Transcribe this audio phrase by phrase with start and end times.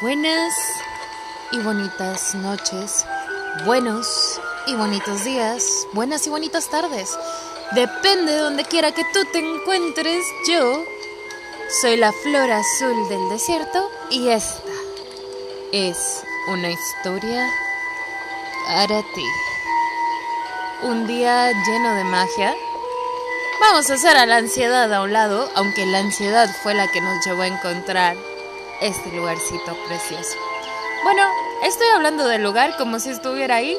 [0.00, 0.54] Buenas
[1.50, 3.04] y bonitas noches,
[3.64, 7.18] buenos y bonitos días, buenas y bonitas tardes.
[7.72, 10.84] Depende de donde quiera que tú te encuentres, yo
[11.80, 14.70] soy la flor azul del desierto y esta
[15.72, 17.50] es una historia
[18.68, 19.26] para ti.
[20.82, 22.54] Un día lleno de magia.
[23.60, 27.00] Vamos a hacer a la ansiedad a un lado, aunque la ansiedad fue la que
[27.00, 28.16] nos llevó a encontrar
[28.80, 30.36] este lugarcito precioso.
[31.04, 31.22] Bueno,
[31.64, 33.76] estoy hablando del lugar como si estuviera ahí,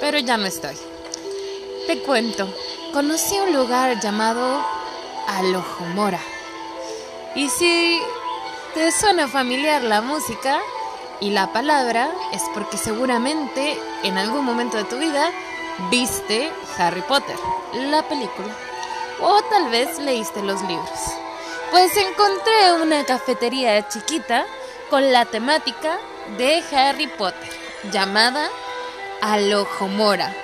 [0.00, 0.76] pero ya no estoy.
[1.86, 2.46] Te cuento,
[2.92, 4.64] conocí un lugar llamado
[5.26, 6.20] Alojomora.
[7.34, 8.00] Y si
[8.74, 10.60] te suena familiar la música
[11.20, 15.30] y la palabra, es porque seguramente en algún momento de tu vida
[15.90, 17.36] viste Harry Potter,
[17.74, 18.54] la película.
[19.20, 21.00] O tal vez leíste los libros.
[21.70, 24.46] Pues encontré una cafetería chiquita
[24.88, 25.98] con la temática
[26.38, 27.50] de Harry Potter,
[27.92, 28.48] llamada
[29.20, 30.34] Alojomora.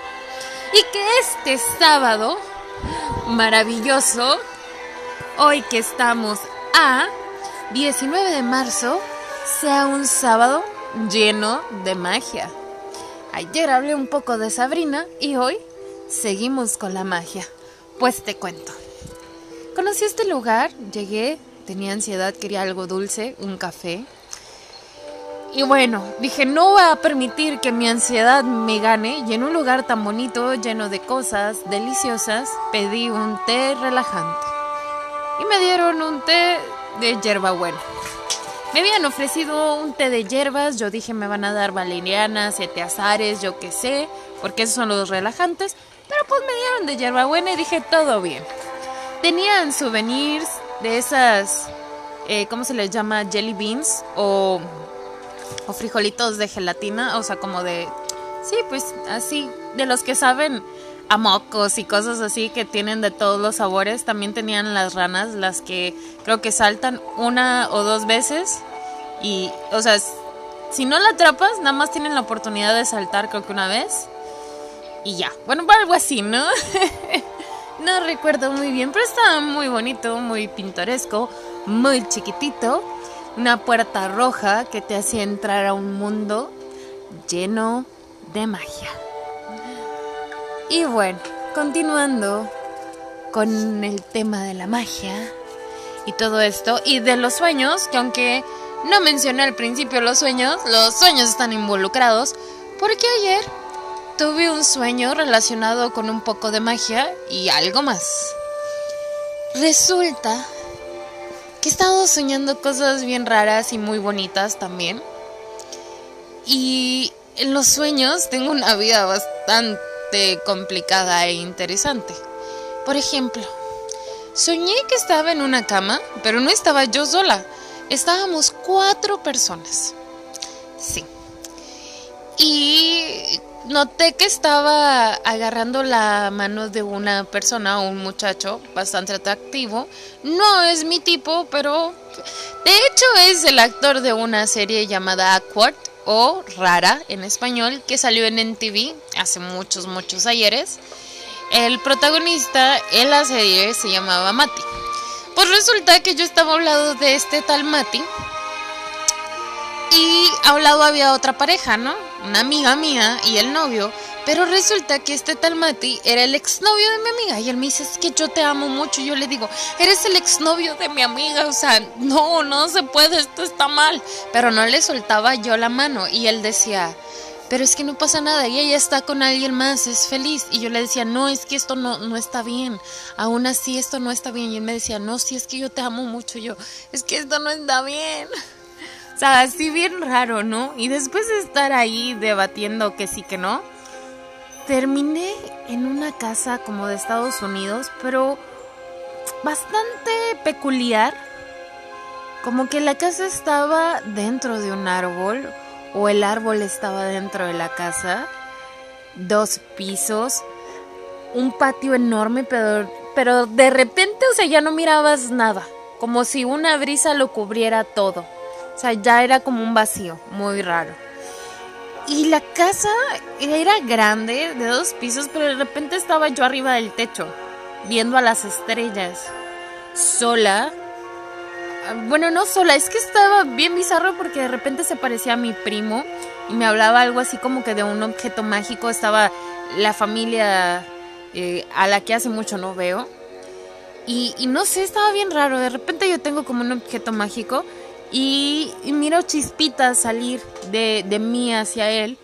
[0.72, 2.38] Y que este sábado
[3.28, 4.38] maravilloso,
[5.38, 6.38] hoy que estamos
[6.74, 7.06] a
[7.72, 9.00] 19 de marzo,
[9.60, 10.62] sea un sábado
[11.10, 12.50] lleno de magia.
[13.32, 15.56] Ayer hablé un poco de Sabrina y hoy
[16.06, 17.48] seguimos con la magia.
[17.98, 18.83] Pues te cuento.
[19.74, 21.36] Conocí este lugar, llegué,
[21.66, 24.04] tenía ansiedad, quería algo dulce, un café.
[25.52, 29.52] Y bueno, dije, no voy a permitir que mi ansiedad me gane y en un
[29.52, 34.46] lugar tan bonito, lleno de cosas deliciosas, pedí un té relajante.
[35.40, 36.56] Y me dieron un té
[37.00, 37.78] de hierbabuena.
[38.72, 42.80] Me habían ofrecido un té de hierbas, yo dije me van a dar valerianas, siete
[42.80, 44.08] azares, yo qué sé,
[44.40, 45.74] porque esos son los relajantes,
[46.08, 48.44] pero pues me dieron de hierbabuena y dije todo bien.
[49.24, 50.46] Tenían souvenirs
[50.82, 51.70] de esas,
[52.28, 53.24] eh, ¿cómo se les llama?
[53.24, 54.60] Jelly beans o,
[55.78, 57.88] frijolitos de gelatina, o sea, como de,
[58.42, 60.62] sí, pues así, de los que saben
[61.08, 64.04] a mocos y cosas así que tienen de todos los sabores.
[64.04, 68.58] También tenían las ranas, las que creo que saltan una o dos veces.
[69.22, 69.98] Y, o sea,
[70.70, 74.06] si no la atrapas, nada más tienen la oportunidad de saltar, creo que una vez.
[75.02, 76.44] Y ya, bueno, algo así, ¿no?
[77.84, 81.28] No recuerdo muy bien, pero estaba muy bonito, muy pintoresco,
[81.66, 82.82] muy chiquitito.
[83.36, 86.50] Una puerta roja que te hacía entrar a un mundo
[87.28, 87.84] lleno
[88.32, 88.88] de magia.
[90.70, 91.18] Y bueno,
[91.54, 92.50] continuando
[93.32, 95.14] con el tema de la magia
[96.06, 98.44] y todo esto, y de los sueños, que aunque
[98.84, 102.34] no mencioné al principio los sueños, los sueños están involucrados,
[102.80, 103.44] porque ayer
[104.16, 108.04] tuve un sueño relacionado con un poco de magia y algo más.
[109.54, 110.46] Resulta
[111.60, 115.02] que he estado soñando cosas bien raras y muy bonitas también.
[116.46, 122.14] Y en los sueños tengo una vida bastante complicada e interesante.
[122.84, 123.42] Por ejemplo,
[124.34, 127.44] soñé que estaba en una cama, pero no estaba yo sola.
[127.90, 129.94] Estábamos cuatro personas.
[130.78, 131.04] Sí.
[132.38, 139.88] Y noté que estaba agarrando la mano de una persona, un muchacho bastante atractivo.
[140.22, 141.92] No es mi tipo, pero
[142.64, 145.74] de hecho es el actor de una serie llamada Awkward
[146.04, 150.78] o Rara en español que salió en NTV hace muchos, muchos ayeres.
[151.52, 154.62] El protagonista en la serie se llamaba Mati.
[155.34, 158.02] Pues resulta que yo estaba hablando de este tal Mati
[159.94, 161.94] y a un lado había otra pareja, ¿no?
[162.24, 163.92] Una amiga mía y el novio.
[164.26, 167.40] Pero resulta que este tal Mati era el exnovio de mi amiga.
[167.40, 169.00] Y él me dice, es que yo te amo mucho.
[169.00, 171.46] Y yo le digo, eres el exnovio de mi amiga.
[171.46, 174.02] O sea, no, no se puede, esto está mal.
[174.32, 176.08] Pero no le soltaba yo la mano.
[176.08, 176.96] Y él decía,
[177.50, 178.48] pero es que no pasa nada.
[178.48, 180.46] Y ella está con alguien más, es feliz.
[180.50, 182.80] Y yo le decía, no, es que esto no, no está bien.
[183.18, 184.50] Aún así, esto no está bien.
[184.52, 186.38] Y él me decía, no, sí, es que yo te amo mucho.
[186.38, 186.56] yo,
[186.92, 188.28] es que esto no está bien.
[189.14, 190.74] O sea, así bien raro, ¿no?
[190.76, 193.62] Y después de estar ahí debatiendo que sí, que no,
[194.66, 195.32] terminé
[195.68, 198.38] en una casa como de Estados Unidos, pero
[199.44, 200.10] bastante
[200.42, 201.14] peculiar.
[202.42, 205.48] Como que la casa estaba dentro de un árbol
[205.94, 208.26] o el árbol estaba dentro de la casa.
[209.14, 210.42] Dos pisos,
[211.34, 215.62] un patio enorme, pero, pero de repente, o sea, ya no mirabas nada.
[216.00, 218.26] Como si una brisa lo cubriera todo.
[218.74, 220.92] O sea, ya era como un vacío, muy raro.
[222.06, 222.90] Y la casa
[223.40, 227.26] era grande, de dos pisos, pero de repente estaba yo arriba del techo,
[227.88, 229.26] viendo a las estrellas,
[229.94, 230.72] sola,
[232.08, 235.52] bueno, no sola, es que estaba bien bizarro porque de repente se parecía a mi
[235.52, 236.04] primo
[236.48, 238.88] y me hablaba algo así como que de un objeto mágico.
[238.88, 239.30] Estaba
[239.76, 240.84] la familia
[241.34, 243.08] eh, a la que hace mucho no veo.
[244.06, 245.58] Y, no sé, estaba bien raro.
[245.58, 247.64] De repente yo tengo como un objeto mágico
[248.14, 250.40] y, miro chispitas salir
[250.70, 252.16] de, de mí hacia él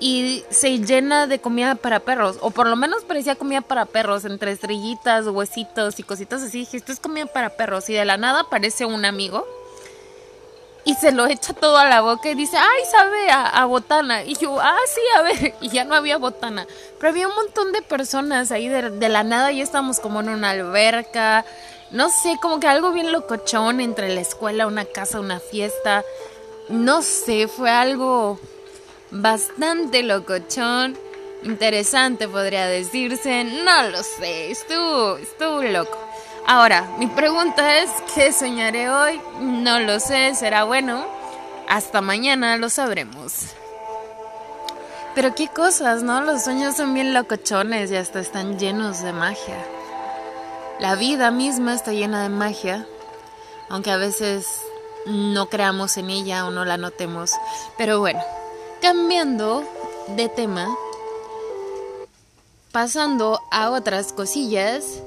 [0.00, 4.24] y se llena de comida para perros, o por lo menos parecía comida para perros,
[4.24, 6.60] entre estrellitas, huesitos y cositas así.
[6.60, 9.46] Dije, esto es comida para perros, y de la nada aparece un amigo
[10.86, 14.22] y se lo echa todo a la boca y dice, ay, sabe a, botana.
[14.22, 16.66] Y yo, ah, sí, a ver, y ya no había botana.
[16.98, 20.30] Pero había un montón de personas ahí de, de la nada, y estábamos como en
[20.30, 21.44] una alberca,
[21.90, 26.04] no sé, como que algo bien locochón entre la escuela, una casa, una fiesta.
[26.68, 28.40] No sé, fue algo
[29.10, 30.98] bastante locochón,
[31.44, 35.98] interesante podría decirse, no lo sé, estuvo, estuvo loco.
[36.46, 39.20] Ahora, mi pregunta es, ¿qué soñaré hoy?
[39.40, 41.06] No lo sé, será bueno.
[41.68, 43.32] Hasta mañana lo sabremos.
[45.14, 46.20] Pero qué cosas, ¿no?
[46.20, 49.75] Los sueños son bien locochones y hasta están llenos de magia.
[50.78, 52.86] La vida misma está llena de magia,
[53.70, 54.46] aunque a veces
[55.06, 57.32] no creamos en ella o no la notemos.
[57.78, 58.20] Pero bueno,
[58.82, 59.64] cambiando
[60.08, 60.68] de tema,
[62.72, 65.02] pasando a otras cosillas,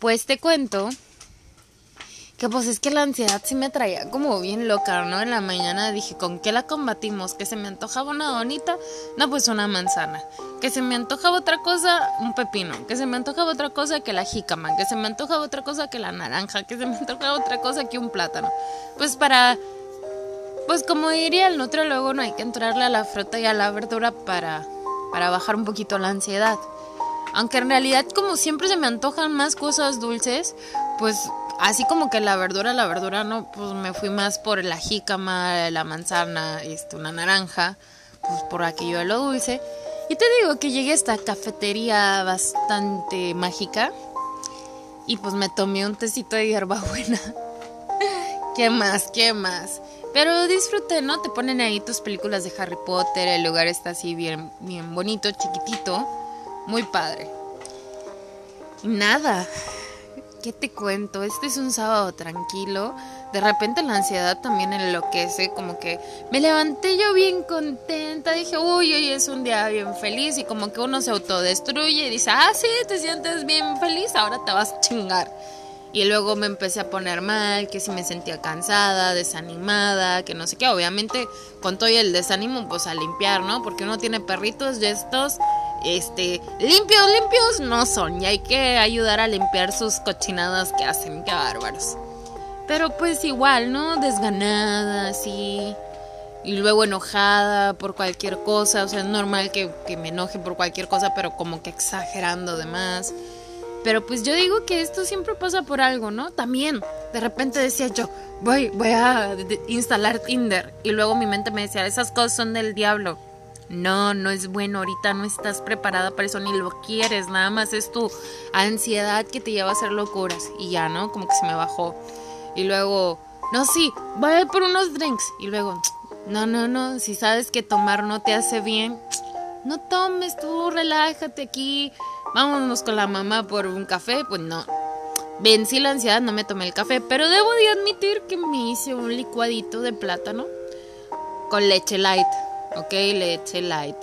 [0.00, 0.90] pues te cuento
[2.40, 5.20] que pues es que la ansiedad sí me traía como bien loca, ¿no?
[5.20, 7.34] En la mañana dije, ¿con qué la combatimos?
[7.34, 8.78] Que se me antojaba una donita,
[9.18, 10.24] no pues una manzana.
[10.58, 12.86] Que se me antojaba otra cosa, un pepino.
[12.86, 14.74] Que se me antojaba otra cosa que la jícama.
[14.78, 16.62] Que se me antojaba otra cosa que la naranja.
[16.62, 18.50] Que se me antojaba otra cosa que un plátano.
[18.96, 19.58] Pues para
[20.66, 23.70] pues como diría el luego no hay que entrarle a la fruta y a la
[23.70, 24.64] verdura para,
[25.12, 26.58] para bajar un poquito la ansiedad.
[27.34, 30.54] Aunque en realidad como siempre se me antojan más cosas dulces,
[30.98, 31.16] pues
[31.60, 35.70] así como que la verdura, la verdura no, pues me fui más por la jícama,
[35.70, 37.76] la manzana, este, una naranja,
[38.20, 39.60] pues por aquello de lo dulce.
[40.08, 43.92] Y te digo que llegué a esta cafetería bastante mágica
[45.06, 47.20] y pues me tomé un tecito de hierbabuena.
[48.56, 49.10] ¿Qué más?
[49.12, 49.80] ¿Qué más?
[50.12, 51.20] Pero disfrute, ¿no?
[51.20, 55.30] Te ponen ahí tus películas de Harry Potter, el lugar está así bien, bien bonito,
[55.30, 56.06] chiquitito,
[56.66, 57.30] muy padre.
[58.82, 59.46] Nada,
[60.42, 61.22] ¿qué te cuento?
[61.22, 62.94] Este es un sábado tranquilo.
[63.32, 66.00] De repente la ansiedad también enloquece, como que
[66.32, 70.72] me levanté yo bien contenta, dije, uy, hoy es un día bien feliz y como
[70.72, 74.72] que uno se autodestruye y dice, ah, sí, te sientes bien feliz, ahora te vas
[74.72, 75.30] a chingar.
[75.92, 80.46] Y luego me empecé a poner mal, que si me sentía cansada, desanimada, que no
[80.46, 80.68] sé qué.
[80.68, 81.26] Obviamente
[81.60, 83.62] con todo el desánimo, pues a limpiar, ¿no?
[83.62, 85.38] Porque uno tiene perritos y estos,
[85.84, 88.22] este, limpios, limpios no son.
[88.22, 91.96] Y hay que ayudar a limpiar sus cochinadas que hacen, qué bárbaros.
[92.66, 93.96] Pero pues igual, ¿no?
[93.96, 95.74] Desganada, así.
[96.44, 98.84] Y luego enojada por cualquier cosa.
[98.84, 102.66] O sea, es normal que, me enoje por cualquier cosa, pero como que exagerando de
[102.66, 103.12] más.
[103.82, 106.30] Pero pues yo digo que esto siempre pasa por algo, ¿no?
[106.30, 106.80] También,
[107.12, 108.08] de repente decía yo,
[108.42, 109.34] voy, voy a
[109.66, 110.72] instalar Tinder.
[110.82, 113.18] Y luego mi mente me decía, esas cosas son del diablo.
[113.70, 117.72] No, no es bueno, ahorita no estás preparada para eso, ni lo quieres, nada más
[117.72, 118.10] es tu
[118.52, 120.50] ansiedad que te lleva a hacer locuras.
[120.58, 121.12] Y ya, ¿no?
[121.12, 121.94] Como que se me bajó.
[122.56, 123.18] Y luego,
[123.52, 125.24] no, sí, voy por unos drinks.
[125.38, 125.80] Y luego,
[126.26, 129.00] no, no, no, si sabes que tomar no te hace bien,
[129.64, 131.92] no tomes tú, relájate aquí
[132.34, 134.64] vámonos con la mamá por un café, pues no.
[135.40, 138.94] Vencí la ansiedad, no me tomé el café, pero debo de admitir que me hice
[138.94, 140.46] un licuadito de plátano
[141.48, 142.26] con leche light,
[142.76, 142.92] ¿ok?
[142.92, 143.96] Leche light.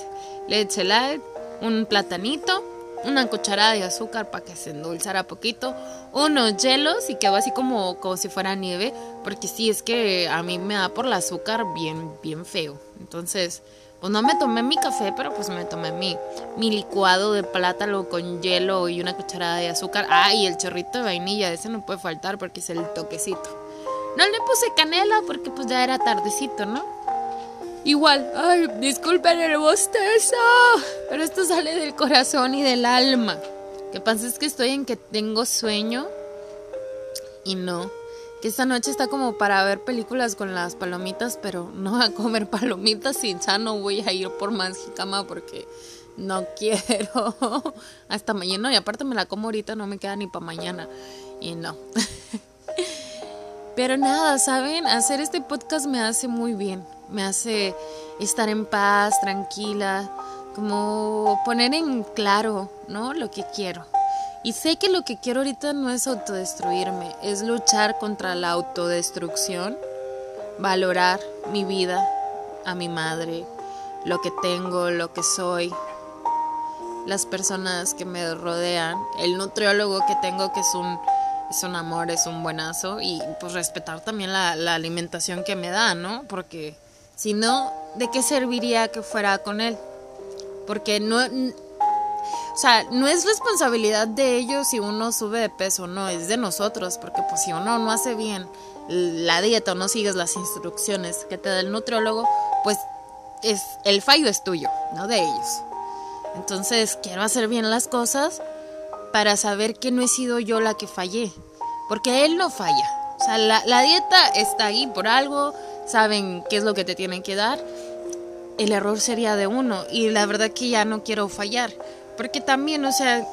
[0.48, 1.22] Leche light,
[1.62, 2.64] un platanito,
[3.04, 5.76] una cucharada de azúcar para que se endulzara poquito,
[6.14, 8.94] unos hielos y quedó así como, como si fuera nieve,
[9.24, 12.80] porque sí, es que a mí me da por el azúcar bien, bien feo.
[13.00, 13.62] Entonces,
[14.00, 16.18] pues no me tomé mi café, pero pues me tomé mi,
[16.56, 20.08] mi licuado de plátano con hielo y una cucharada de azúcar.
[20.10, 23.68] Ah, y el chorrito de vainilla, ese no puede faltar porque es el toquecito.
[24.18, 26.97] No le puse canela porque pues ya era tardecito, ¿no?
[27.88, 30.36] Igual, ay, disculpen el bostezo,
[31.10, 33.40] pero esto sale del corazón y del alma.
[33.94, 36.06] Que pasa es que estoy en que tengo sueño
[37.46, 37.90] y no
[38.42, 42.50] que esta noche está como para ver películas con las palomitas, pero no a comer
[42.50, 45.66] palomitas sin ya no voy a ir por más jicama porque
[46.18, 47.74] no quiero.
[48.10, 50.90] Hasta mañana, y aparte me la como ahorita, no me queda ni para mañana.
[51.40, 51.78] Y no.
[53.78, 54.88] Pero nada, ¿saben?
[54.88, 56.84] Hacer este podcast me hace muy bien.
[57.10, 57.76] Me hace
[58.20, 60.10] estar en paz, tranquila,
[60.56, 63.14] como poner en claro, ¿no?
[63.14, 63.86] Lo que quiero.
[64.44, 69.78] Y sé que lo que quiero ahorita no es autodestruirme, es luchar contra la autodestrucción,
[70.60, 71.20] valorar
[71.52, 72.08] mi vida,
[72.66, 73.46] a mi madre,
[74.06, 75.74] lo que tengo, lo que soy,
[77.06, 81.00] las personas que me rodean, el nutriólogo que tengo que es un
[81.50, 85.70] es un amor, es un buenazo y pues respetar también la, la alimentación que me
[85.70, 86.24] da, ¿no?
[86.28, 86.76] Porque
[87.18, 89.78] si no, ¿de qué serviría que fuera con él?
[90.68, 96.08] Porque no, o sea, no es responsabilidad de ellos si uno sube de peso, no,
[96.10, 98.48] es de nosotros, porque pues si uno no hace bien
[98.88, 102.28] la dieta o no sigues las instrucciones que te da el nutriólogo,
[102.64, 102.78] pues
[103.44, 105.62] es el fallo es tuyo, no de ellos.
[106.36, 108.42] Entonces, quiero hacer bien las cosas
[109.12, 111.32] para saber que no he sido yo la que fallé,
[111.90, 113.16] porque él no falla.
[113.20, 115.54] O sea, la, la dieta está ahí por algo,
[115.88, 117.60] saben qué es lo que te tienen que dar.
[118.58, 121.72] El error sería de uno y la verdad que ya no quiero fallar,
[122.18, 123.26] porque también, o sea,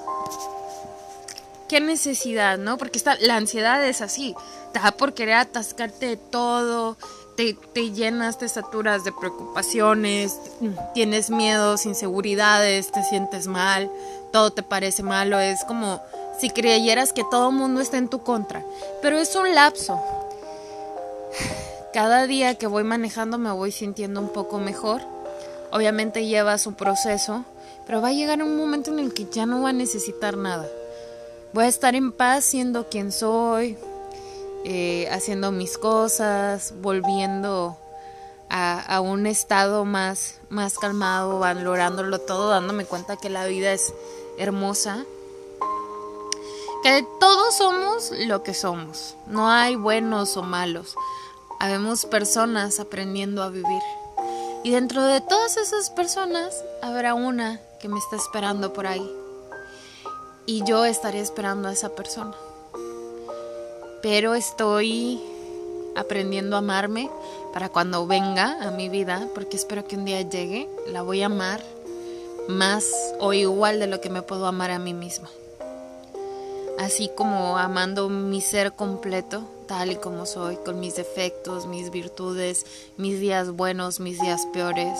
[1.68, 2.76] qué necesidad, ¿no?
[2.76, 4.34] Porque está, la ansiedad es así,
[4.72, 6.96] te da por querer atascarte de todo,
[7.36, 10.38] te, te, llenas, te saturas de preocupaciones,
[10.92, 13.90] tienes miedos, inseguridades, te sientes mal,
[14.30, 16.02] todo te parece malo, es como
[16.38, 18.62] si creyeras que todo el mundo está en tu contra,
[19.00, 20.00] pero es un lapso.
[21.94, 25.00] Cada día que voy manejando me voy sintiendo un poco mejor,
[25.70, 27.44] obviamente lleva su proceso,
[27.86, 30.66] pero va a llegar un momento en el que ya no va a necesitar nada.
[31.52, 33.78] Voy a estar en paz siendo quien soy,
[34.64, 37.78] eh, haciendo mis cosas, volviendo
[38.50, 43.94] a, a, un estado más, más calmado, valorándolo todo, dándome cuenta que la vida es
[44.36, 45.04] hermosa,
[46.82, 50.96] que todos somos lo que somos, no hay buenos o malos,
[51.60, 53.82] habemos personas aprendiendo a vivir.
[54.62, 59.10] Y dentro de todas esas personas habrá una que me está esperando por ahí.
[60.46, 62.34] Y yo estaré esperando a esa persona
[64.04, 65.18] pero estoy
[65.96, 67.10] aprendiendo a amarme
[67.54, 71.26] para cuando venga a mi vida, porque espero que un día llegue, la voy a
[71.26, 71.62] amar
[72.46, 72.84] más
[73.18, 75.30] o igual de lo que me puedo amar a mí misma.
[76.78, 82.64] Así como amando mi ser completo, tal y como soy, con mis defectos, mis virtudes,
[82.96, 84.98] mis días buenos, mis días peores.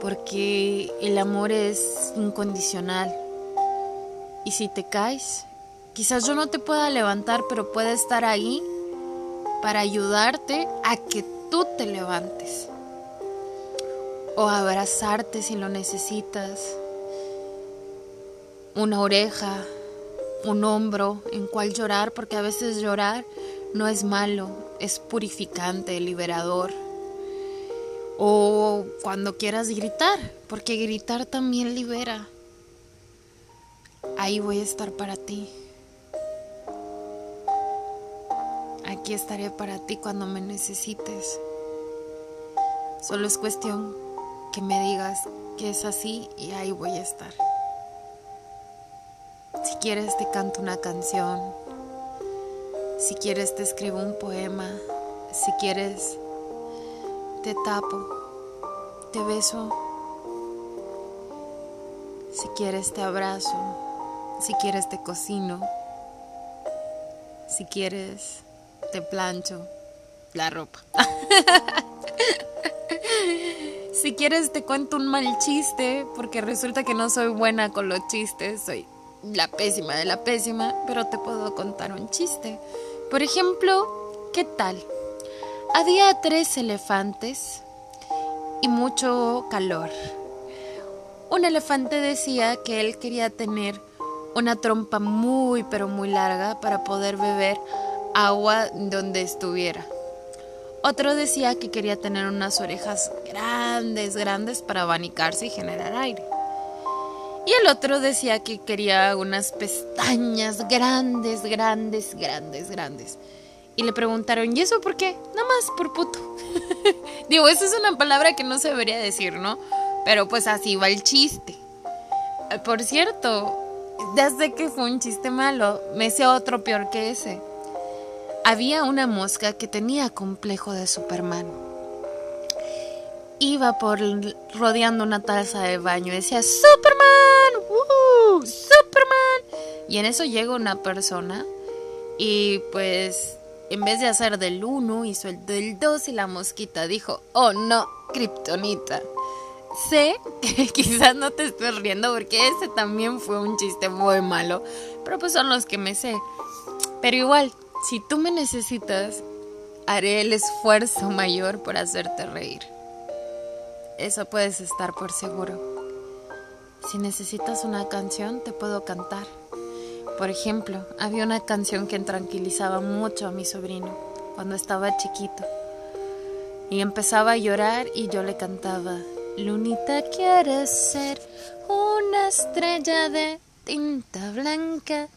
[0.00, 3.14] Porque el amor es incondicional.
[4.44, 5.46] Y si te caes,
[5.94, 8.60] Quizás yo no te pueda levantar, pero puede estar ahí
[9.62, 12.68] para ayudarte a que tú te levantes.
[14.34, 16.76] O abrazarte si lo necesitas.
[18.74, 19.64] Una oreja,
[20.44, 23.24] un hombro en cual llorar, porque a veces llorar
[23.74, 24.48] no es malo,
[24.80, 26.72] es purificante, liberador.
[28.18, 32.28] O cuando quieras gritar, porque gritar también libera.
[34.16, 35.48] Ahí voy a estar para ti.
[38.84, 41.40] Aquí estaré para ti cuando me necesites.
[43.02, 43.94] Solo es cuestión
[44.52, 45.18] que me digas
[45.58, 47.34] que es así y ahí voy a estar.
[49.62, 51.40] Si quieres te canto una canción.
[52.98, 54.68] Si quieres te escribo un poema.
[55.32, 56.18] Si quieres
[57.42, 58.08] te tapo.
[59.12, 59.70] Te beso.
[62.32, 63.56] Si quieres te abrazo.
[64.40, 65.60] Si quieres te cocino.
[67.46, 68.42] Si quieres
[68.92, 69.66] te plancho
[70.34, 70.80] la ropa.
[74.02, 78.06] si quieres te cuento un mal chiste, porque resulta que no soy buena con los
[78.08, 78.86] chistes, soy
[79.32, 82.58] la pésima de la pésima, pero te puedo contar un chiste.
[83.10, 84.82] Por ejemplo, ¿qué tal?
[85.74, 87.62] Había tres elefantes
[88.62, 89.90] y mucho calor.
[91.30, 93.80] Un elefante decía que él quería tener
[94.34, 97.58] una trompa muy pero muy larga para poder beber
[98.14, 99.86] agua donde estuviera.
[100.82, 106.22] Otro decía que quería tener unas orejas grandes, grandes para abanicarse y generar aire.
[107.46, 113.18] Y el otro decía que quería unas pestañas grandes, grandes, grandes, grandes.
[113.76, 115.16] Y le preguntaron, ¿y eso por qué?
[115.34, 116.18] Nada más por puto.
[117.28, 119.58] Digo, eso es una palabra que no se debería decir, ¿no?
[120.04, 121.54] Pero pues así va el chiste.
[122.64, 123.58] Por cierto,
[124.14, 127.40] desde que fue un chiste malo, me sé otro peor que ese.
[128.44, 131.63] Había una mosca que tenía complejo de Superman.
[133.46, 134.00] Iba por
[134.54, 138.40] rodeando una taza de baño y decía Superman, ¡Woo!
[138.40, 139.60] Superman.
[139.86, 141.44] Y en eso llega una persona
[142.16, 143.36] y pues
[143.68, 147.52] en vez de hacer del 1 hizo el del 2 y la mosquita dijo, "Oh
[147.52, 149.02] no, Kryptonita."
[149.90, 154.64] sé que quizás no te estés riendo porque ese también fue un chiste muy malo,
[155.04, 156.14] pero pues son los que me sé.
[157.02, 157.52] Pero igual,
[157.90, 159.22] si tú me necesitas,
[159.86, 162.62] haré el esfuerzo mayor por hacerte reír.
[163.98, 165.60] Eso puedes estar por seguro.
[166.90, 169.26] Si necesitas una canción, te puedo cantar.
[170.18, 173.96] Por ejemplo, había una canción que tranquilizaba mucho a mi sobrino
[174.34, 175.44] cuando estaba chiquito.
[176.70, 178.98] Y empezaba a llorar y yo le cantaba,
[179.36, 181.20] Lunita quiere ser
[181.68, 185.08] una estrella de tinta blanca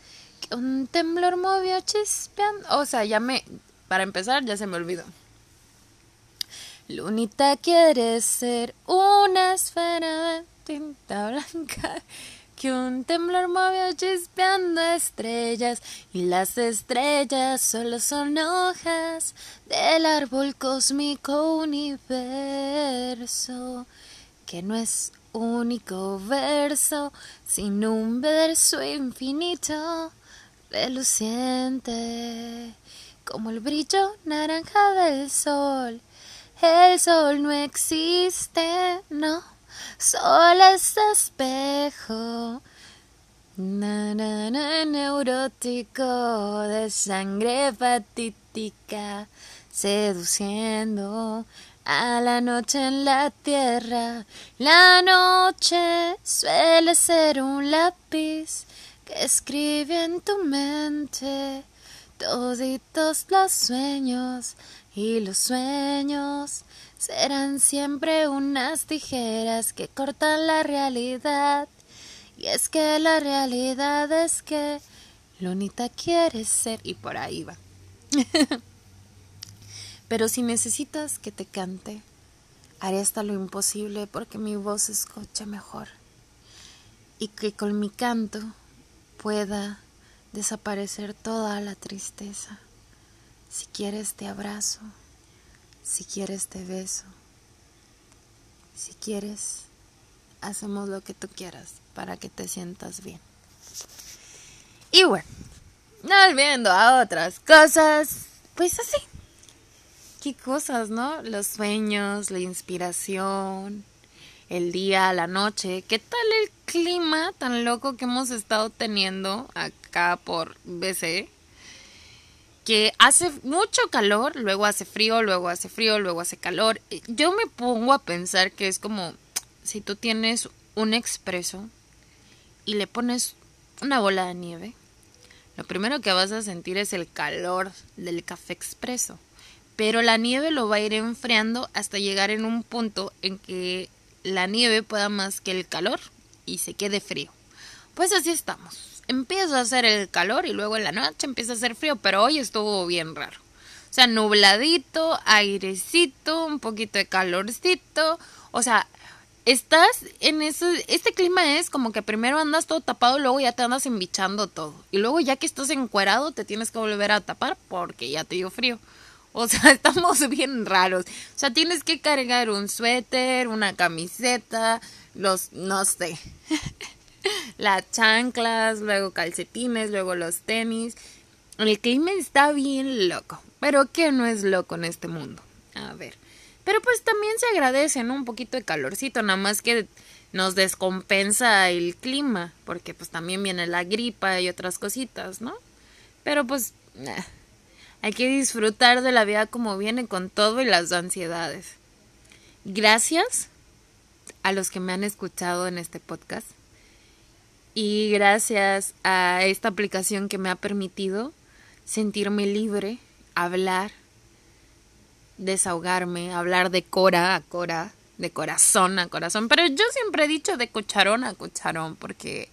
[0.41, 2.67] que un temblor movió chispeando.
[2.77, 3.43] O sea, ya me,
[3.87, 5.03] para empezar, ya se me olvidó.
[6.89, 12.01] Lunita quiere ser una esfera de tinta blanca
[12.55, 15.81] que un temblor movió chispeando estrellas
[16.13, 22.15] y las estrellas solo son hojas del árbol cósmico universo
[24.45, 27.11] que no es único verso
[27.45, 30.13] sino un verso infinito
[30.69, 31.93] reluciente
[33.25, 35.99] como el brillo naranja del sol
[36.61, 39.57] el sol no existe no
[39.97, 42.61] solo es espejo.
[43.57, 44.13] Na,
[44.85, 49.27] neurótico de sangre patítica,
[49.71, 51.45] seduciendo
[51.85, 54.25] a la noche en la tierra.
[54.59, 58.65] La noche suele ser un lápiz
[59.05, 61.63] que escribe en tu mente
[62.19, 64.55] toditos los sueños
[64.97, 66.63] y los sueños
[66.97, 71.67] serán siempre unas tijeras que cortan la realidad.
[72.35, 74.81] Y es que la realidad es que
[75.39, 77.55] Lunita quiere ser y por ahí va.
[80.07, 82.01] Pero si necesitas que te cante,
[82.79, 85.89] haré hasta lo imposible porque mi voz se escuche mejor
[87.19, 88.39] y que con mi canto
[89.21, 89.79] pueda
[90.33, 92.59] desaparecer toda la tristeza.
[93.49, 94.79] Si quieres te abrazo.
[95.83, 97.05] Si quieres te beso.
[98.75, 99.61] Si quieres,
[100.41, 103.19] hacemos lo que tú quieras para que te sientas bien.
[104.91, 105.25] Y bueno,
[106.03, 108.97] volviendo a otras cosas, pues así.
[110.21, 111.21] ¿Qué cosas, no?
[111.21, 113.85] Los sueños, la inspiración,
[114.49, 115.83] el día, la noche.
[115.87, 121.29] ¿Qué tal el clima tan loco que hemos estado teniendo acá por BC?
[122.67, 126.81] Que hace mucho calor, luego hace frío, luego hace frío, luego hace calor.
[127.07, 129.13] Yo me pongo a pensar que es como
[129.63, 131.69] si tú tienes un expreso
[132.65, 133.35] y le pones
[133.81, 134.73] una bola de nieve,
[135.55, 139.17] lo primero que vas a sentir es el calor del café expreso.
[139.77, 143.87] Pero la nieve lo va a ir enfriando hasta llegar en un punto en que
[144.23, 146.01] la nieve pueda más que el calor
[146.45, 147.31] y se quede frío.
[147.95, 151.55] Pues así estamos empieza a hacer el calor y luego en la noche empieza a
[151.55, 153.37] hacer frío, pero hoy estuvo bien raro.
[153.89, 158.19] O sea, nubladito, airecito, un poquito de calorcito.
[158.51, 158.87] O sea,
[159.45, 160.85] estás en ese.
[160.87, 164.73] Este clima es como que primero andas todo tapado luego ya te andas embichando todo.
[164.91, 168.35] Y luego ya que estás encuerado, te tienes que volver a tapar porque ya te
[168.35, 168.77] dio frío.
[169.31, 171.05] O sea, estamos bien raros.
[171.05, 174.81] O sea, tienes que cargar un suéter, una camiseta,
[175.15, 175.53] los.
[175.53, 176.19] no sé.
[177.57, 180.95] las chanclas, luego calcetines, luego los tenis.
[181.57, 185.41] El clima está bien loco, pero ¿qué no es loco en este mundo?
[185.73, 186.15] A ver,
[186.63, 188.13] pero pues también se agradece, ¿no?
[188.13, 189.87] Un poquito de calorcito, nada más que
[190.33, 195.55] nos descompensa el clima, porque pues también viene la gripa y otras cositas, ¿no?
[196.23, 196.73] Pero pues
[198.01, 201.73] hay que disfrutar de la vida como viene con todo y las ansiedades.
[202.65, 203.47] Gracias
[204.43, 206.47] a los que me han escuchado en este podcast
[207.79, 211.31] y gracias a esta aplicación que me ha permitido
[211.85, 212.97] sentirme libre,
[213.35, 213.91] hablar,
[215.37, 219.47] desahogarme, hablar de cora a cora, de corazón a corazón.
[219.47, 222.49] Pero yo siempre he dicho de cucharón a cucharón porque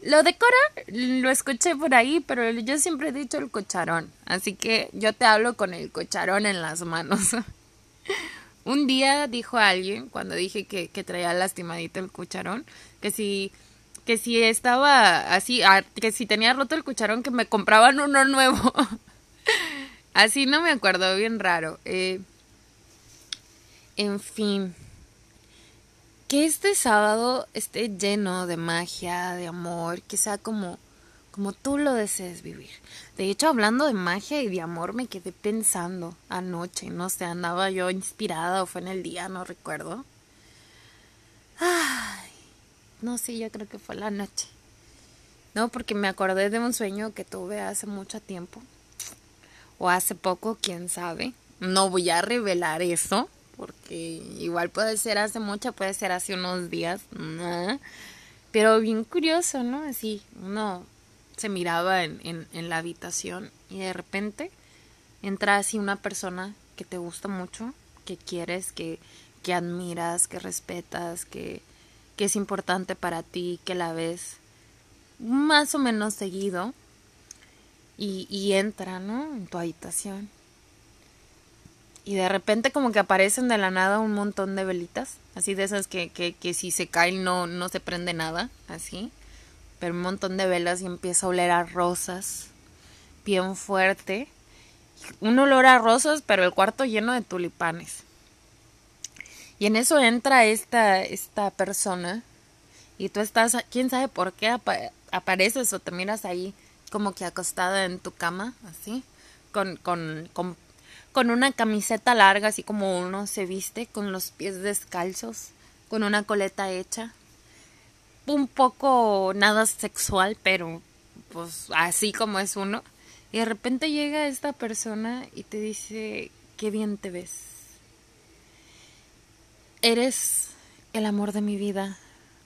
[0.00, 4.10] lo de cora lo escuché por ahí, pero yo siempre he dicho el cucharón.
[4.24, 7.36] Así que yo te hablo con el cucharón en las manos.
[8.64, 12.64] Un día dijo alguien, cuando dije que, que traía lastimadito el cucharón,
[13.02, 13.52] que si
[14.04, 18.24] que si estaba así, ah, que si tenía roto el cucharón, que me compraban uno
[18.24, 18.72] nuevo.
[20.14, 21.78] así no me acuerdo, bien raro.
[21.84, 22.20] Eh,
[23.96, 24.74] en fin,
[26.28, 30.78] que este sábado esté lleno de magia, de amor, que sea como,
[31.30, 32.70] como tú lo desees vivir.
[33.16, 37.70] De hecho, hablando de magia y de amor, me quedé pensando anoche, no sé, andaba
[37.70, 40.04] yo inspirada o fue en el día, no recuerdo
[43.02, 44.46] No, sí, yo creo que fue la noche.
[45.54, 48.62] No, porque me acordé de un sueño que tuve hace mucho tiempo.
[49.78, 51.34] O hace poco, quién sabe.
[51.60, 56.70] No voy a revelar eso, porque igual puede ser hace mucho, puede ser hace unos
[56.70, 57.02] días.
[58.52, 59.82] Pero bien curioso, ¿no?
[59.82, 60.84] Así, uno
[61.36, 64.50] se miraba en, en, en la habitación y de repente
[65.22, 68.98] entra así una persona que te gusta mucho, que quieres, que,
[69.42, 71.62] que admiras, que respetas, que,
[72.16, 74.36] que es importante para ti, que la ves
[75.18, 76.74] más o menos seguido
[77.96, 79.24] y, y entra, ¿no?
[79.34, 80.28] En tu habitación.
[82.04, 85.64] Y de repente como que aparecen de la nada un montón de velitas, así de
[85.64, 89.12] esas que, que, que si se caen no, no se prende nada, así.
[89.78, 92.48] Pero un montón de velas y empieza a oler a rosas,
[93.24, 94.28] bien fuerte.
[95.20, 98.02] Un olor a rosas, pero el cuarto lleno de tulipanes.
[99.62, 102.24] Y en eso entra esta, esta persona
[102.98, 104.48] y tú estás, quién sabe por qué
[105.12, 106.52] apareces o te miras ahí
[106.90, 109.04] como que acostada en tu cama, así,
[109.52, 110.56] con, con, con,
[111.12, 115.50] con una camiseta larga, así como uno se viste, con los pies descalzos,
[115.88, 117.12] con una coleta hecha.
[118.26, 120.82] Un poco nada sexual, pero
[121.32, 122.82] pues así como es uno.
[123.30, 127.52] Y de repente llega esta persona y te dice, qué bien te ves
[129.84, 130.50] Eres
[130.92, 131.98] el amor de mi vida,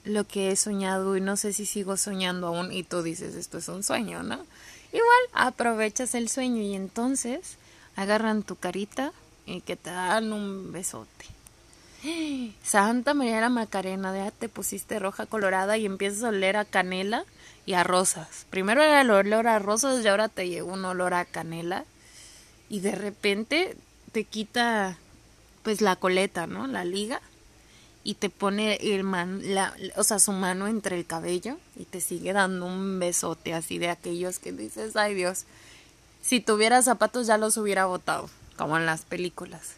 [0.03, 3.59] lo que he soñado y no sé si sigo soñando aún y tú dices esto
[3.59, 4.43] es un sueño, ¿no?
[4.91, 7.57] Igual aprovechas el sueño y entonces
[7.95, 9.11] agarran tu carita
[9.45, 11.25] y que te dan un besote.
[12.63, 17.23] Santa María la Macarena, ya te pusiste roja colorada y empiezas a oler a canela
[17.67, 18.47] y a rosas.
[18.49, 21.85] Primero era el olor a rosas y ahora te llegó un olor a canela
[22.67, 23.77] y de repente
[24.11, 24.97] te quita
[25.67, 26.65] pues la coleta, ¿no?
[26.65, 27.19] La liga
[28.05, 31.99] y te pone el man, la, o sea, su mano entre el cabello y te
[31.99, 35.43] sigue dando un besote así de aquellos que dices, ay Dios,
[36.21, 39.73] si tuviera zapatos ya los hubiera botado, como en las películas.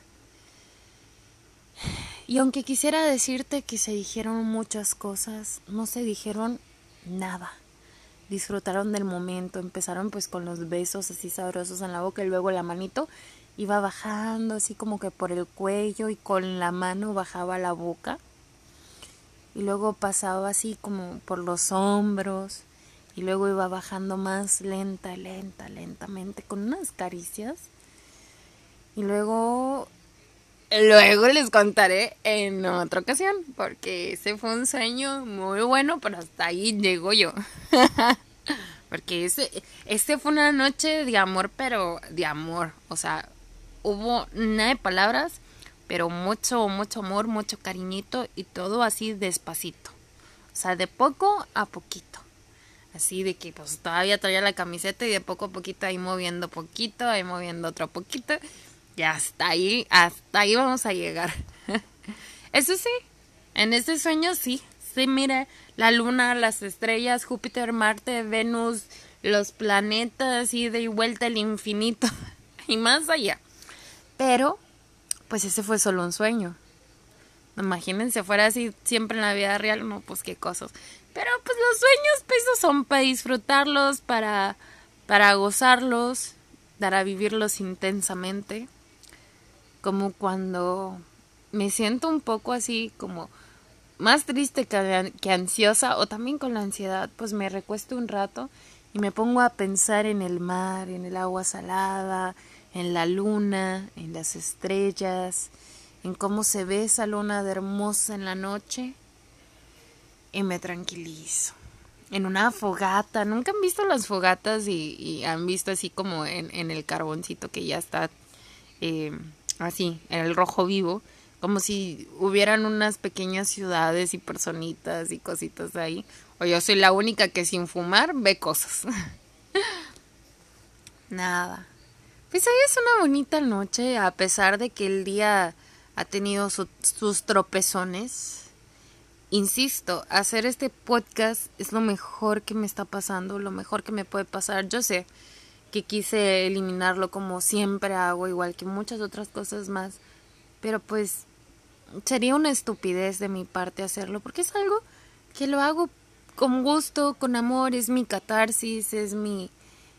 [2.27, 6.59] Y aunque quisiera decirte que se dijeron muchas cosas, no se dijeron
[7.07, 7.51] nada.
[8.29, 12.51] Disfrutaron del momento, empezaron pues con los besos así sabrosos en la boca y luego
[12.51, 13.09] la manito
[13.59, 18.17] iba bajando así como que por el cuello y con la mano bajaba la boca.
[19.53, 22.61] Y luego pasaba así como por los hombros
[23.17, 27.57] y luego iba bajando más lenta, lenta, lentamente con unas caricias.
[28.95, 29.89] Y luego
[30.71, 36.45] luego les contaré en otra ocasión porque ese fue un sueño muy bueno pero hasta
[36.45, 37.33] ahí llego yo.
[38.89, 39.51] Porque ese,
[39.85, 43.29] ese fue una noche de amor pero de amor o sea
[43.83, 45.33] hubo nada de palabras,
[45.87, 49.91] pero mucho, mucho amor, mucho cariñito y todo así despacito.
[50.53, 52.19] O sea, de poco a poquito.
[52.93, 56.47] Así de que pues todavía traía la camiseta y de poco a poquito ahí moviendo
[56.47, 58.33] poquito, ahí moviendo otro poquito.
[58.95, 61.33] Y hasta ahí, hasta ahí vamos a llegar.
[62.53, 62.89] Eso sí,
[63.53, 64.61] en ese sueño sí,
[64.93, 68.83] sí, mire, la luna, las estrellas, Júpiter, Marte, Venus,
[69.21, 72.07] los planetas y de vuelta al infinito
[72.67, 73.39] y más allá.
[74.19, 74.59] Pero,
[75.29, 76.53] pues ese fue solo un sueño.
[77.55, 80.71] Imagínense, fuera así siempre en la vida real, no, pues qué cosas.
[81.13, 84.57] Pero pues los sueños, pues son para disfrutarlos, para,
[85.07, 86.33] para gozarlos,
[86.81, 88.67] para vivirlos intensamente.
[89.79, 90.99] Como cuando
[91.53, 93.29] me siento un poco así como
[93.99, 98.49] más triste que, que ansiosa o también con la ansiedad, pues me recuesto un rato
[98.93, 102.35] y me pongo a pensar en el mar, en el agua salada,
[102.73, 105.49] en la luna, en las estrellas,
[106.03, 108.93] en cómo se ve esa luna de hermosa en la noche
[110.31, 111.53] y me tranquilizo.
[112.11, 116.85] En una fogata, nunca han visto las fogatas y, han visto así como en, el
[116.85, 118.09] carboncito que ya está
[118.81, 119.11] eh,
[119.59, 121.01] así, en el rojo vivo,
[121.39, 126.03] como si hubieran unas pequeñas ciudades y personitas y cositas ahí.
[126.39, 128.87] O yo soy la única que sin fumar ve cosas.
[131.09, 131.67] Nada.
[132.31, 135.55] Pues hoy es una bonita noche, a pesar de que el día
[135.95, 138.43] ha tenido sus tropezones.
[139.31, 144.05] Insisto, hacer este podcast es lo mejor que me está pasando, lo mejor que me
[144.05, 144.69] puede pasar.
[144.69, 145.07] Yo sé
[145.71, 149.95] que quise eliminarlo como siempre hago, igual que muchas otras cosas más,
[150.61, 151.23] pero pues
[152.05, 154.83] sería una estupidez de mi parte hacerlo, porque es algo
[155.35, 155.89] que lo hago
[156.35, 159.49] con gusto, con amor, es mi catarsis, es mi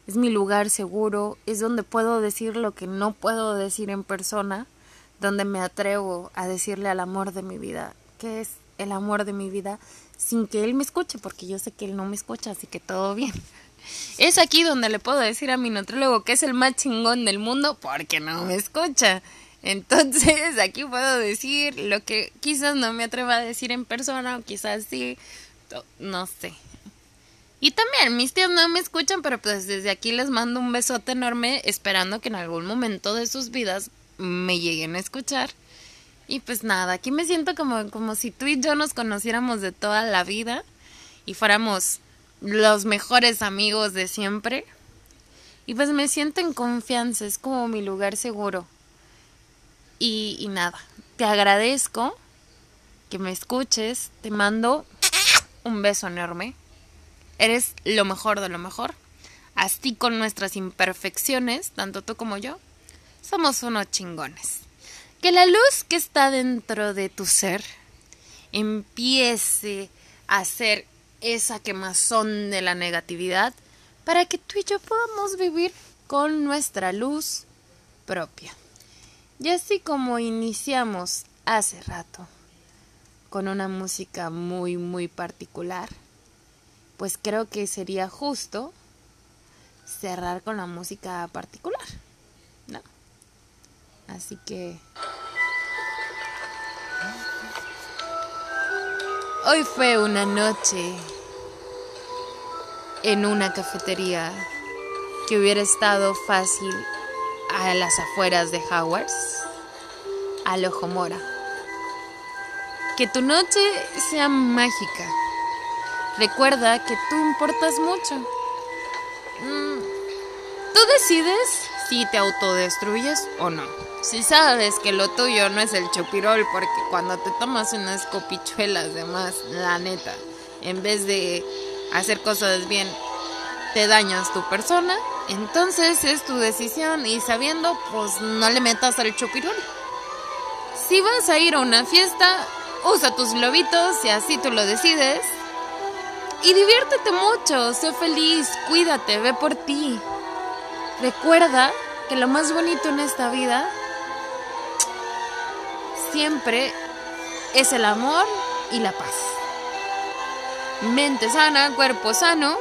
[0.06, 4.66] es mi lugar seguro, es donde puedo decir lo que no puedo decir en persona,
[5.20, 9.32] donde me atrevo a decirle al amor de mi vida, que es el amor de
[9.32, 9.78] mi vida,
[10.16, 12.80] sin que él me escuche, porque yo sé que él no me escucha, así que
[12.80, 13.32] todo bien.
[14.18, 17.38] Es aquí donde le puedo decir a mi nutrólogo que es el más chingón del
[17.38, 19.22] mundo porque no me escucha.
[19.62, 24.42] Entonces aquí puedo decir lo que quizás no me atreva a decir en persona o
[24.42, 25.16] quizás sí,
[25.98, 26.52] no sé.
[27.60, 31.12] Y también mis tíos no me escuchan, pero pues desde aquí les mando un besote
[31.12, 35.50] enorme esperando que en algún momento de sus vidas me lleguen a escuchar.
[36.26, 39.72] Y pues nada, aquí me siento como, como si tú y yo nos conociéramos de
[39.72, 40.64] toda la vida
[41.26, 41.98] y fuéramos
[42.40, 44.64] los mejores amigos de siempre.
[45.66, 48.66] Y pues me siento en confianza, es como mi lugar seguro.
[49.98, 50.80] Y, y nada,
[51.16, 52.16] te agradezco
[53.10, 54.86] que me escuches, te mando
[55.64, 56.54] un beso enorme.
[57.40, 58.94] Eres lo mejor de lo mejor.
[59.55, 62.59] Así con nuestras imperfecciones, tanto tú como yo,
[63.22, 64.59] somos unos chingones.
[65.22, 67.64] Que la luz que está dentro de tu ser
[68.53, 69.88] empiece
[70.26, 70.87] a ser
[71.22, 73.55] esa quemazón de la negatividad
[74.05, 75.72] para que tú y yo podamos vivir
[76.09, 77.44] con nuestra luz
[78.05, 78.53] propia.
[79.38, 82.29] Y así como iniciamos hace rato
[83.31, 85.88] con una música muy muy particular,
[87.00, 88.74] pues creo que sería justo
[89.86, 91.80] cerrar con la música particular,
[92.66, 92.82] ¿no?
[94.06, 94.78] Así que
[99.46, 100.94] Hoy fue una noche
[103.02, 104.30] en una cafetería
[105.26, 106.74] que hubiera estado fácil
[107.50, 109.38] a las afueras de Howards,
[110.44, 111.18] al Ojo Mora.
[112.98, 113.58] Que tu noche
[114.10, 115.29] sea mágica.
[116.18, 118.16] Recuerda que tú importas mucho.
[119.42, 119.80] Mm,
[120.74, 123.62] tú decides si te autodestruyes o no.
[124.02, 128.94] Si sabes que lo tuyo no es el chupirol, porque cuando te tomas unas copichuelas
[128.94, 130.14] de más, la neta,
[130.62, 131.44] en vez de
[131.92, 132.88] hacer cosas bien,
[133.74, 134.96] te dañas tu persona,
[135.28, 139.56] entonces es tu decisión y sabiendo, pues no le metas al chupirol.
[140.88, 142.46] Si vas a ir a una fiesta,
[142.84, 145.20] usa tus globitos si así tú lo decides.
[146.42, 150.00] Y diviértete mucho, sé feliz, cuídate, ve por ti.
[151.03, 151.70] Recuerda
[152.09, 153.70] que lo más bonito en esta vida
[156.12, 156.72] siempre
[157.55, 158.26] es el amor
[158.70, 159.14] y la paz.
[160.83, 162.57] Mente sana, cuerpo sano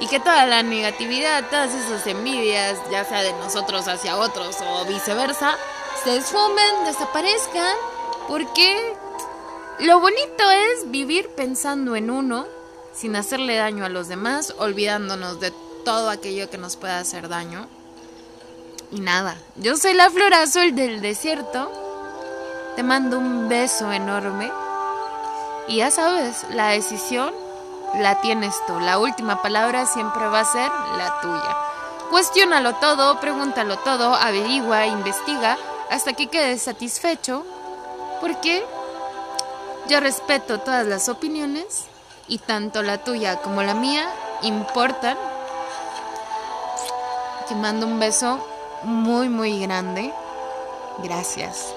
[0.00, 4.84] y que toda la negatividad, todas esas envidias, ya sea de nosotros hacia otros o
[4.84, 5.56] viceversa,
[6.02, 7.76] se esfumen, desaparezcan,
[8.28, 8.96] porque
[9.80, 12.46] lo bonito es vivir pensando en uno,
[12.92, 15.52] sin hacerle daño a los demás, olvidándonos de
[15.84, 17.66] todo aquello que nos pueda hacer daño.
[18.90, 21.84] Y nada, yo soy la flor azul del desierto
[22.76, 24.50] te mando un beso enorme.
[25.68, 27.32] Y ya sabes, la decisión
[27.94, 28.80] la tienes tú.
[28.80, 31.56] La última palabra siempre va a ser la tuya.
[32.10, 35.56] Cuestiónalo todo, pregúntalo todo, averigua, investiga
[35.88, 37.46] hasta que quedes satisfecho.
[38.20, 38.64] Porque
[39.88, 41.84] yo respeto todas las opiniones
[42.28, 44.08] y tanto la tuya como la mía
[44.42, 45.16] importan.
[47.48, 48.38] Te mando un beso
[48.82, 50.12] muy, muy grande.
[51.02, 51.74] Gracias.